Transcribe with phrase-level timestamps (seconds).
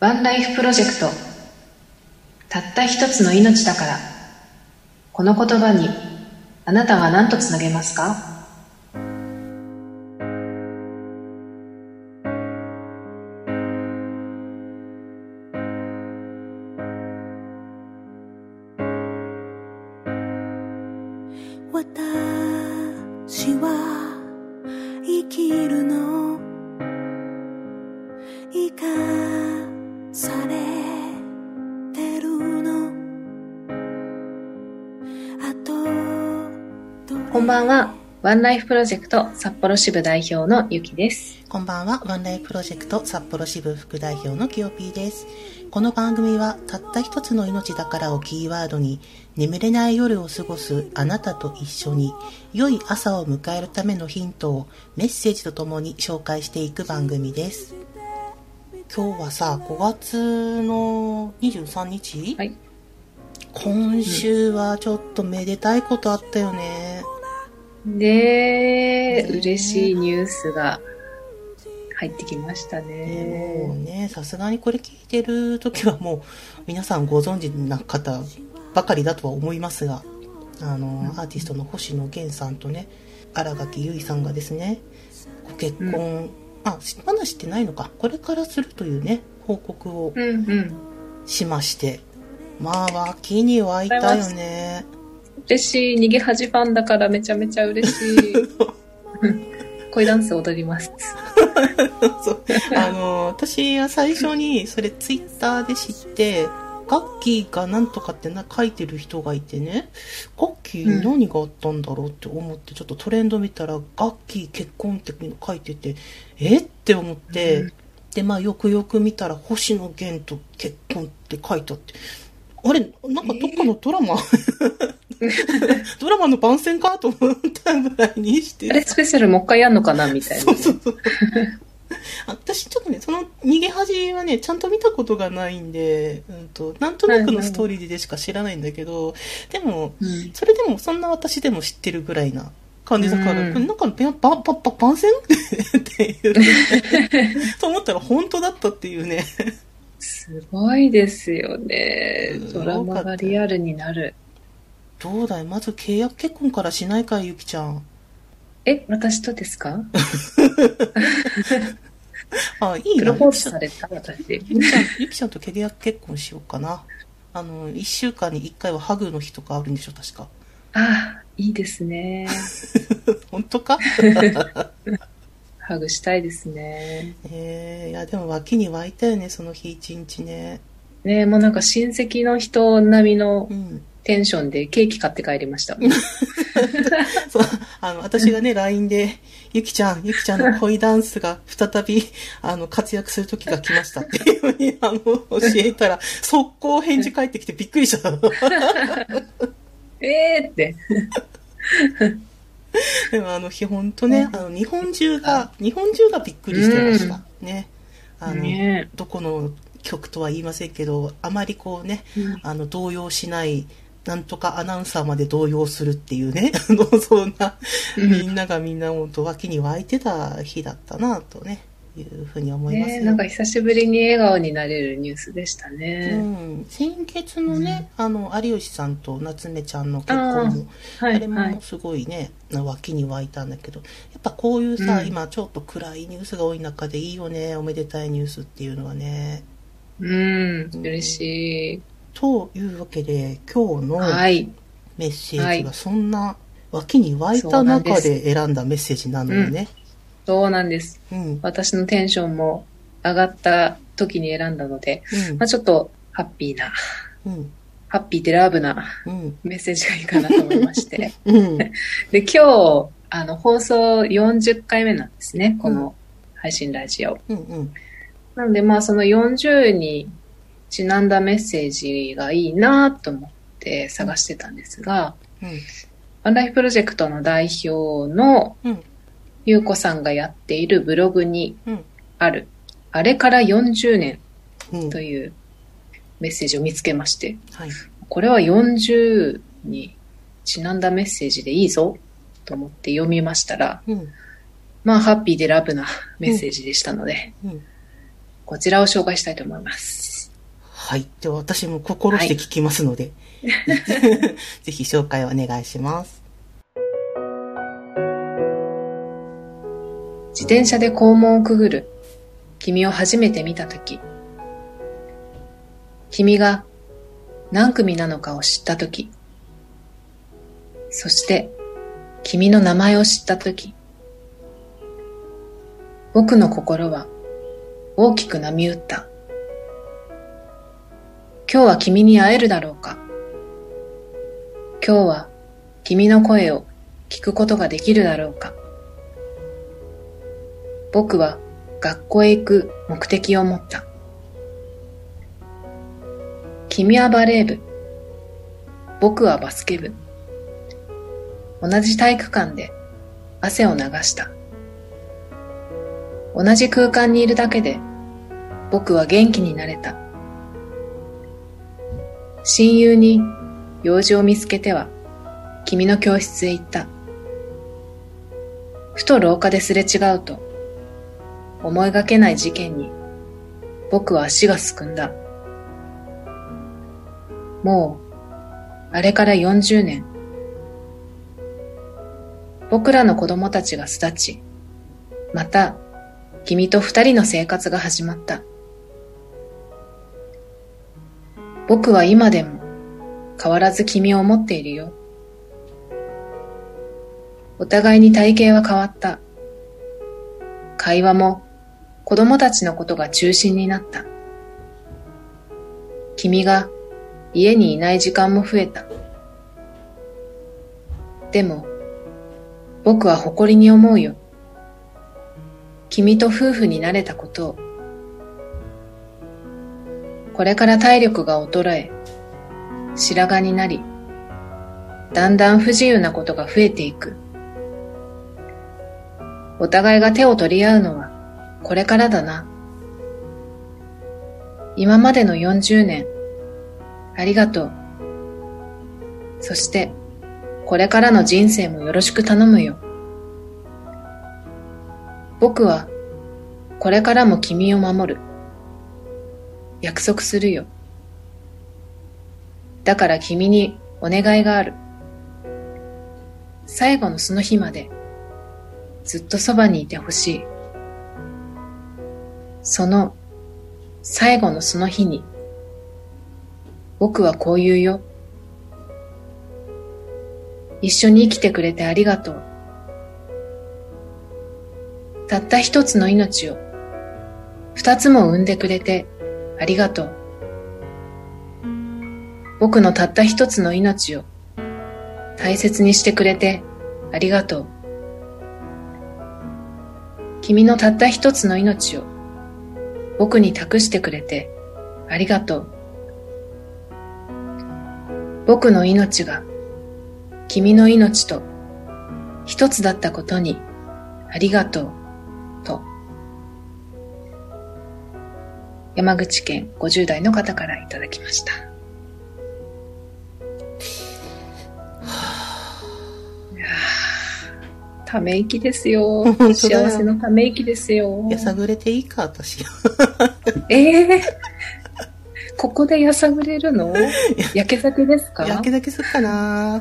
[0.00, 1.06] ワンライフプロジェクト。
[2.48, 3.98] たった一つの命だから。
[5.12, 5.88] この言葉に
[6.64, 8.14] あなたは何とつなげますか？
[21.72, 24.16] 私は
[25.04, 26.38] 生きるの。
[28.52, 28.86] 生か
[30.18, 30.56] され
[31.94, 32.28] てる
[32.64, 32.90] の。
[35.40, 35.74] あと
[37.32, 37.94] こんばんは。
[38.20, 41.38] ワンライフプロジェクト札幌支部代表のゆきです。
[41.48, 45.28] こんばんは、ワンライフプロジェクト札幌支部副代表のきよぴーです。
[45.70, 48.98] この番組は、たった一つの命だからをキーワードに、
[49.36, 52.12] 眠れない夜を過ごすあなたと一緒に、
[52.52, 54.66] 良い朝を迎えるためのヒントを
[54.96, 57.76] メッセージとともに紹介していく番組です。
[58.94, 62.56] 今日はさ、5月の23日、はい。
[63.52, 67.02] 今週はちょっとめでたいことあったよね。
[67.84, 70.80] でね嬉しいニュースが
[71.96, 76.22] 入ってきましたもうねね、さすがにこれ聞いてる時はもう
[76.66, 78.20] 皆さんご存知な方
[78.74, 80.02] ばかりだとは思いますが、
[80.60, 82.88] あの、アーティストの星野源さんとね、
[83.34, 84.80] 新垣結衣さんがですね、
[85.44, 86.30] ご結婚、
[86.64, 90.72] あ、しまだしてないのか、これからするというね、報告をうんうん。
[91.26, 92.00] しまして、
[92.60, 94.84] まあ、脇に湧いたよね。
[95.46, 95.98] 嬉しい。
[95.98, 98.32] 逃げ恥ファンだからめちゃめちゃ嬉しい。
[99.92, 100.92] 恋ダンス踊ります。
[102.24, 102.42] そう。
[102.76, 106.46] あの、私は最初にそれツイッターで知って、
[106.88, 109.90] ガッキーがなんとかってな書いてる人がいてね、
[110.38, 115.12] ガッキー何があったんだろうって思って、ちょっとトレンド見たら、ガッキー結婚って
[115.44, 115.96] 書いてて、
[116.38, 117.72] えって思って、うん
[118.14, 121.94] で、まあよくよく見たら、星野源と結婚って書いてあって、
[122.64, 124.16] あれ、なんかどっかのドラマ、
[126.00, 128.70] ドラマの番宣かと思ったぐらいにして。
[128.70, 130.44] あれスペシャルもう一回やんのかなみたいな。
[130.44, 130.98] そうそうそう。
[132.26, 139.14] 私ちょっとね、その逃げ恥はね、ちゃんと見たことがないんで、うんと、なんとなくのストーリーでしか知らないんだけど、
[139.50, 140.30] でも、うん。
[140.32, 142.50] それでもそんな私でも知ってるぐらいな
[142.84, 143.66] 感じだから、うん。
[143.66, 145.10] なんか、ば、ば、ば、ば番宣？
[145.78, 146.34] っていう、
[147.60, 149.24] と思ったら本当だったっていうね。
[150.00, 152.32] すごいですよね。
[152.34, 154.14] うんドラマがリアルになる
[155.00, 155.44] どうだい？
[155.44, 157.82] まず契約結婚からしないかい、ゆきちゃん。
[158.64, 159.80] え私とですか？
[162.60, 163.04] あ、いいな。
[163.04, 166.82] プロポーズされた私ゆきちゃん、ゆきちゃんと契約結婚しようかな。
[167.32, 170.28] あの、一週間に一回はハグの日とかあるんでしょ、確か。
[170.72, 172.28] あいいですね
[173.30, 173.78] 本当か？
[175.58, 180.60] ハグしたいですねえー、いや、でも脇に湧いたよね、その日一日ね。
[181.04, 183.82] ねもうなんか親戚の人並みのうん。
[184.08, 185.76] テンションでケーキ買って帰りました
[187.28, 187.42] そう、
[187.80, 189.18] あの、私がね、LINE で、
[189.52, 192.02] ゆきちゃん、ゆきちゃんの恋ダンスが再び、
[192.42, 198.08] あの、活躍する時が来ましたっていうふうに、あの、教えたら、速攻返事返ってきてびっくりした。
[200.00, 200.76] えーって
[203.10, 207.20] でもあの日本当ね、あの、日本中が、日本中がびっくりしてました。
[207.40, 207.68] ね。
[208.20, 209.50] あの、ねどこの
[209.82, 213.66] 曲とは言いませんけど、あまりこうね、うんあの、動揺しない、
[214.08, 217.58] なんとかアナウンサーまで動揺するっていうね、 あの、そんな、
[217.98, 221.60] うんみんながみんな本当脇に湧いてた日だったな、とね、
[221.94, 222.98] いうふうに思いますよ。
[223.00, 226.16] ねなんか久しぶりに笑顔になれるニュースでしたうね。
[226.16, 230.66] ん、先月のね、あの、有吉さんと夏目ちゃんの結婚も、
[231.00, 231.60] はあれいはいも。
[231.60, 239.42] すごいね、脇に湧いたんだけど、やっぱこういうさ、うん今ちょっと暗いニュースが多い中でいいよね、おめでたいニュースっていうのはね。
[240.00, 241.97] うん、嬉しい。
[242.20, 244.50] というわけで、今日のはい。
[244.96, 246.36] メッセージはそんな
[246.72, 249.68] 脇に湧いた中すで選んだメッセージなのよね。
[250.26, 251.00] そうなんです。
[251.12, 251.38] うん。
[251.42, 252.66] 私のテンションも
[253.04, 256.72] 上がった時に選んだので、うんまあ、ちょっとハッピーな、
[257.24, 257.52] うん。
[257.86, 259.38] ハッピーでラブなうん。
[259.44, 261.12] メッセージがいいかなと思いまして。
[261.24, 261.58] うん。
[262.10, 265.94] で、今日、あの、放送40回目なんですね、この
[266.34, 267.16] 配信ラジオ。
[267.28, 267.36] うん。
[267.36, 267.74] うん。
[268.34, 270.10] なので、まあ、その40に
[270.70, 273.30] ちなんだメッセージがいいなと思っ
[273.60, 275.50] て探してたんですが、うん。
[276.24, 278.82] ワンライフプロジェクトの代表のうん。
[279.44, 281.84] ゆうこさんがやっているブログにうん。
[282.18, 282.48] ある、
[282.92, 284.18] あれから40年
[284.72, 284.90] うん。
[284.90, 285.32] という
[286.20, 287.70] メッセージを見つけまして、はい。
[288.08, 289.96] これは40に
[290.44, 291.96] ちなんだメッセージでいいぞ
[292.44, 294.08] と思って読みましたら、うん。
[294.84, 295.86] まあ、ハッピーでラブな
[296.18, 297.62] メッセージでしたので、うん。
[298.46, 300.07] こちらを紹介したいと思います。
[300.88, 301.06] はい。
[301.20, 303.12] では私も心して聞きますので、
[304.64, 306.22] ぜひ紹介お願いします。
[310.30, 311.90] 自転車で校門をくぐる
[312.58, 314.00] 君を初めて見たとき、
[316.10, 316.64] 君が
[317.52, 319.10] 何組なのかを知ったとき、
[320.88, 321.50] そして
[322.22, 323.74] 君の名前を知ったとき、
[326.14, 327.06] 僕の心は
[327.94, 329.07] 大きく波打った。
[331.50, 332.98] 今日は君に会えるだろうか？
[334.86, 335.28] 今日は
[335.82, 336.66] 君の声を
[337.08, 338.52] 聞くことができるだろうか？
[340.92, 341.38] 僕は
[341.80, 343.82] 学校へ行く目的を持った。
[346.68, 347.58] 君はバレー部。
[349.00, 349.94] 僕はバスケ部。
[351.62, 352.70] 同じ体育館で
[353.40, 354.28] 汗を流した。
[356.36, 357.78] 同じ空間にいるだけで
[358.70, 359.96] 僕は元気になれた。
[362.50, 363.20] 親友に
[363.82, 364.88] 用事を見つけては
[365.66, 366.86] 君の教室へ行った。
[368.94, 370.40] ふと廊下ですれ違うと
[371.62, 372.90] 思いがけない事件に
[373.90, 375.12] 僕は足がすくんだ。
[377.62, 378.00] も
[378.92, 380.06] う、あれから40年。
[382.70, 384.42] 僕らの子供たちが巣立ち、
[385.34, 385.76] また、
[386.46, 388.40] 君と二人の生活が始まった。
[391.68, 392.58] 僕は今でも
[393.40, 394.92] 変わらず君を思っているよ。
[397.58, 399.18] お互いに体型は変わった。
[400.78, 401.42] 会話も
[402.04, 404.06] 子供たちのことが中心になった。
[406.16, 406.70] 君が
[407.34, 408.86] 家にいない時間も増えた。
[411.32, 411.66] でも、
[412.82, 414.16] 僕は誇りに思うよ。
[415.90, 417.67] 君と夫婦になれたことを。
[420.38, 421.90] これから体力が衰え、
[422.94, 423.82] 白髪になり、
[425.12, 427.16] だんだん不自由なことが増えていく。
[429.58, 431.10] お互いが手を取り合うのは
[431.64, 432.46] これからだな。
[434.76, 436.06] 今までの40年、
[437.16, 437.72] ありがとう。
[439.40, 439.90] そして、
[440.66, 442.78] これからの人生もよろしく頼むよ。
[445.40, 445.88] 僕は、
[446.78, 448.27] これからも君を守る。
[449.80, 450.66] 約束するよ。
[452.84, 454.72] だから君にお願いがある。
[456.66, 457.90] 最後のその日まで、
[459.04, 460.44] ずっとそばにいてほしい。
[462.62, 463.14] その
[464.02, 465.22] 最後のその日に、
[466.98, 468.00] 僕はこう言うよ。
[470.80, 472.42] 一緒に生きてくれてありがとう。
[475.28, 476.56] たった一つの命を
[477.74, 479.06] 二つも産んでくれて
[479.60, 480.14] ありがとう。
[482.60, 484.24] 僕のたった一つの命を
[485.36, 486.62] 大切にしてくれて
[487.12, 487.66] ありがとう。
[490.40, 492.04] 君のたった一つの命を
[493.18, 494.50] 僕に託してくれて
[495.08, 495.66] ありがとう。
[498.46, 499.42] 僕の命が
[500.48, 501.42] 君の命と
[502.46, 503.58] 一つだったことに
[504.32, 504.97] ありがとう。
[508.98, 511.52] 山口県50代の方からいただきました。
[518.04, 519.24] ため息ですよ。
[519.54, 521.28] 幸せのため息ですよ。
[521.30, 522.64] やさぐれていいか、私。
[523.68, 524.20] ええ
[525.56, 526.92] ここでやさぐれるの？
[527.54, 528.48] 焼け酒ですか？
[528.48, 529.80] やけだけすっかな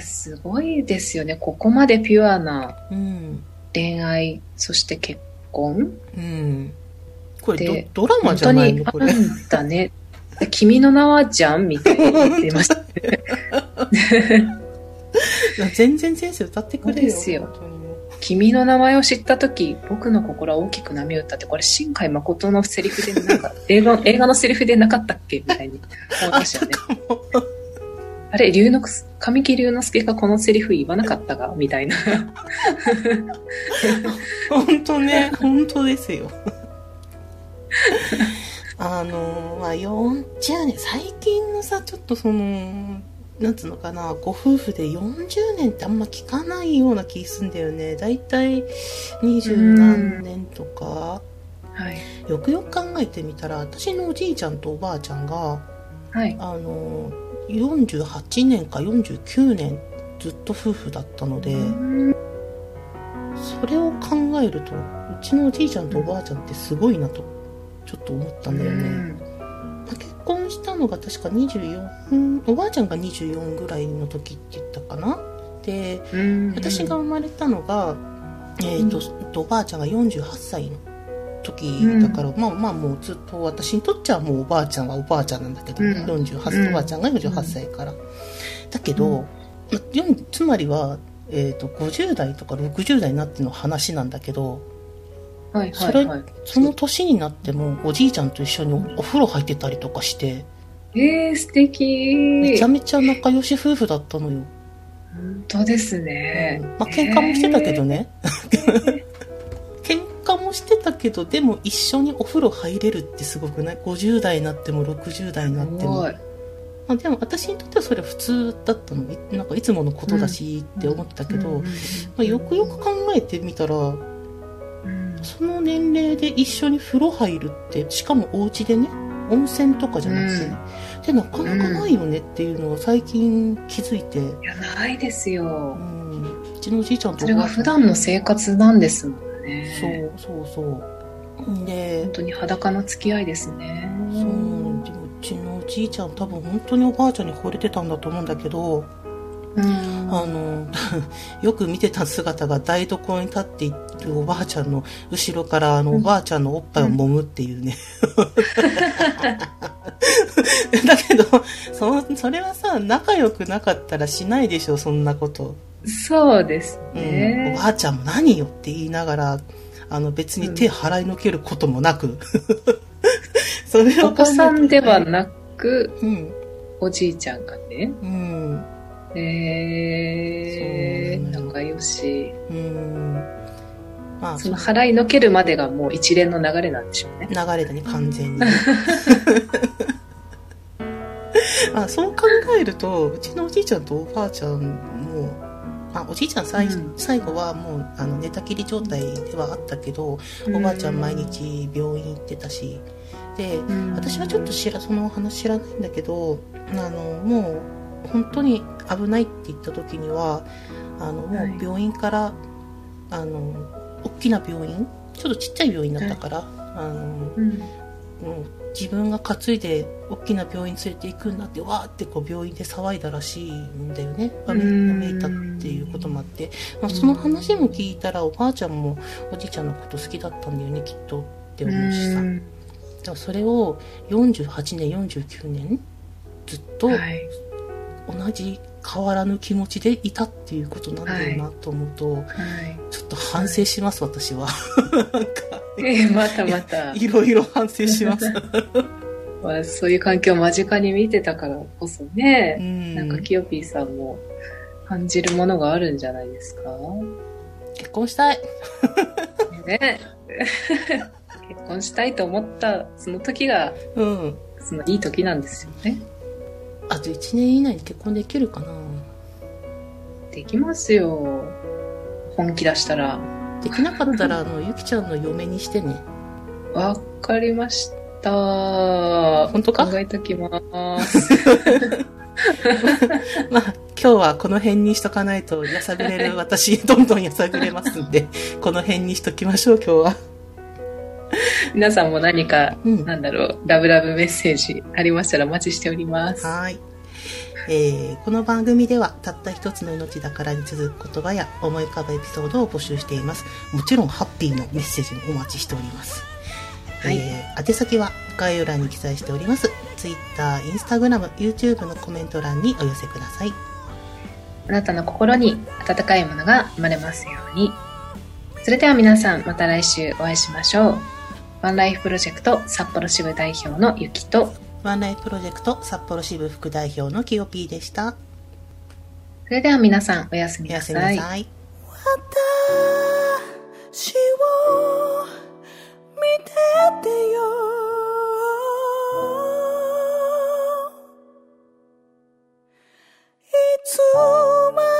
[0.00, 1.34] すごいですよね。
[1.34, 3.42] ここまでピュアなうん。
[3.74, 5.90] 恋愛、そして結婚？
[6.16, 6.72] うん。
[7.48, 9.10] これでド、ドラマじゃないのこれ。
[9.10, 9.90] んだね。
[10.52, 12.76] 君の名はじゃんみたいに言ってました。
[15.74, 17.00] 全然先生歌ってくれよ。
[17.00, 17.48] ですよ
[18.20, 25.80] 君の名前を知ったとき、僕の心は大きく波打ったって、これ、新海誠のセリフで、なんか、 映画、映画のセリフでなかったっけみたいに
[26.20, 26.76] 思いましたよね。
[28.30, 31.96] あれ、龍之介、神木隆之介がこのセリフ言わなかったがみたいな。
[34.50, 36.30] 本当ね、本当ですよ。
[38.78, 40.24] あの、まあ、40
[40.66, 43.00] 年、最近のさ、ちょっとその、
[43.40, 47.96] なんつうのかな、ご夫婦で40年ってあんま聞かないような気すんだよね。
[47.96, 48.64] だいたい
[49.22, 51.20] 二十何年とか。
[51.72, 51.98] はい。
[52.30, 55.60] よくよく考えてみたら、私のおじいちゃんとおばあちゃんが、
[56.10, 56.36] はい。
[56.38, 57.10] あの、
[57.48, 59.78] 48年か49年
[60.18, 61.56] ずっと夫婦だったので、
[63.36, 64.72] それを考えると
[65.20, 67.37] ちのおじいちゃんとおばあちゃんってすごいなと
[67.88, 69.14] ちょっと思ったんだよね、
[69.86, 75.18] まあ結婚したのが確か24、うんおばあちゃんが24ぐらいの時って言ったかな。
[75.62, 76.54] でうん。
[76.54, 77.96] 私が生まれたのが、
[78.60, 79.00] えーと
[79.32, 80.76] とおばあちゃんが48歳の
[81.42, 85.92] 時だから、まあまあもうずっと私にとっちゃもうおばあちゃんはおばあちゃんなんだけど、うん。
[86.04, 87.94] 48うんおばあちゃんが48歳から、
[88.70, 89.24] だけど、
[89.72, 90.98] まよんつまりは、
[91.30, 94.77] えー、と50代とか60代になっての話なんだけど
[95.52, 96.24] はいはいはい。
[96.44, 100.44] その年になってもおじいちゃんと一緒におお風呂入ってたりとかして
[100.94, 102.14] えー、素敵。
[102.14, 104.42] めちゃめちゃ仲良し夫婦だったのよ、
[105.14, 106.60] 本当ですね。
[106.78, 108.08] まあ喧嘩もしてたけどね、
[109.82, 116.08] 喧嘩もしてたけどでも一緒にお風呂入れるってすごくない？50代になっても60代になっても。
[116.88, 121.68] まあ、でも私にとってはそれは普通だったのいなんかいつものことだしって思ってたけど、うんま
[122.20, 124.17] あ、よくよく考えてみたらうん
[125.22, 128.88] その年齢で一緒に風呂入るってしかもお家でね
[129.30, 130.58] 温泉とかじゃなくてね、
[131.06, 135.78] でなかなかないよねっていうのを最近気づいて、いや、ないですよう。
[135.78, 140.10] ん、うちのおじいちゃんとそれが普段の生活なんですもんね。
[140.16, 143.90] そうそうそうで本当に裸の付き合いですね。
[144.12, 148.84] そうでもうちのおじいちゃん多分本当におばあちゃんに惚れてたんだと思うんだけど、うん。
[150.10, 150.66] あの
[151.42, 153.70] よく見てた姿が台所に立ってい
[154.04, 155.96] るおばあちゃんの後ろからあのうん。
[155.98, 157.76] おばあちゃんのおっぱいを揉むっていうね、
[160.86, 161.24] だけど
[161.72, 167.00] そそれはさ仲良くなかったらしないでしょそんなこと、そうですうん。
[167.00, 167.58] ねお。
[167.58, 169.40] ばあちゃんも何よって言いながら
[169.90, 172.18] あの別に手払いのけることもなく、
[173.66, 175.26] それをお子さんではくな
[175.56, 176.32] く、うん。
[176.80, 177.92] おじいちゃんがね。
[178.02, 178.77] うん
[179.14, 182.32] えー、仲良し。
[182.50, 183.14] うん。
[184.20, 184.38] まあ。
[184.38, 187.28] その払いのけるまでがもう一連の流れなんでしょうね。
[187.30, 188.42] 流れだね完全に。
[191.74, 192.22] あそう考
[192.58, 195.30] えるとうちのおじいちゃんとおばあちゃんも
[195.94, 196.92] あおじいちゃん最,、うん。
[196.96, 200.18] 最後はもうあの寝たきり状態ではあったけど、
[200.52, 202.80] おばあちゃん毎日病院行ってたし。
[203.36, 203.92] でうん。
[203.94, 206.40] 私はちょっと知らそのお話知らないんだけど
[206.72, 207.60] あのもう
[208.06, 210.44] 本当に危ないって言った時には
[210.98, 211.56] あのもはい。
[211.56, 212.32] う病院から、
[213.10, 213.54] あの
[214.04, 216.38] 大きな病院ちょっとちっちゃい病院だったから、
[216.76, 217.44] あのうん。
[217.44, 224.32] うん自分が担いで大きな病院連れて行くんだってわーってこう病院で騒いだらしいんだよね。
[224.46, 226.50] が見えたっていうこともあって、
[226.80, 228.98] まあ、その話も聞いたらおばあちゃんも
[229.32, 231.24] おじいちゃんのこと好きだったんだよねきっとっ
[231.56, 232.38] て思うしさ、うん。
[232.38, 235.80] だからそれを48年49年
[236.46, 237.22] ずっとはい。
[238.10, 238.58] 同じ
[238.90, 242.24] 変わらぬ気持ちでいたっていうことなんだよなと思うと、はい。
[242.90, 244.46] ちょっと反省します私は
[245.12, 245.30] なんか
[245.78, 246.92] えー、またまた。
[246.96, 248.26] いろいろ反省します
[249.42, 254.18] まあ、そういう環境を間近に見てたからこそね、うんなんかキヨピーさんも
[254.86, 256.62] 感じるものがあるんじゃないですか？
[257.76, 258.38] 結婚したい
[259.66, 260.00] ね。
[261.48, 265.98] 結婚したいと思ったその時が、うんそのいい時なんですよね。
[266.90, 268.66] あと1年以内に結婚できるかな？
[270.32, 271.44] できますよ。
[272.36, 273.18] 本気出したら。
[273.62, 275.96] できなかったらあの ゆきちゃんの嫁にしてね
[276.74, 277.90] わかりまし
[278.22, 278.30] た。
[279.52, 279.86] 本当か？
[279.86, 280.48] 考えときま
[281.02, 281.18] す。
[283.50, 288.28] まあ今日はこの辺にしとかないとやさぐれる 私どんどんやさぐれますんで
[288.60, 290.16] この辺にしときましょう今日は
[291.74, 296.46] 皆さんも何か、うんなんだろう、ラブラブメッセージありましたらお待ちしております。
[296.46, 296.78] はい。
[297.70, 303.44] えーこの番組ではたった一つの命だからに続く言葉や思い浮かぶエピソードを募集しています。
[303.72, 306.22] もちろんハッピーのメッセージもお待ちしております。
[307.00, 309.70] はいえー宛先は概要欄に記載しております。
[309.96, 313.52] Twitter、Instagram、YouTube のコメント欄にお寄せください。
[314.68, 317.72] あなたの心に温かいものが生まれますように。
[318.62, 321.17] それでは皆さん、また来週お会いしましょう。
[321.60, 324.52] ワンライフプロジェクト札幌支部代表のゆきと
[324.84, 328.14] ワンライフプロジェクト札幌支部副代表のきよぴーでした。
[329.44, 331.18] それでは皆さんおやすみなさい。
[331.18, 331.26] 私
[334.14, 334.16] を
[336.14, 336.52] 見て
[337.02, 337.40] てよ。
[343.42, 343.50] い
[343.84, 343.98] つ
[344.74, 344.97] まで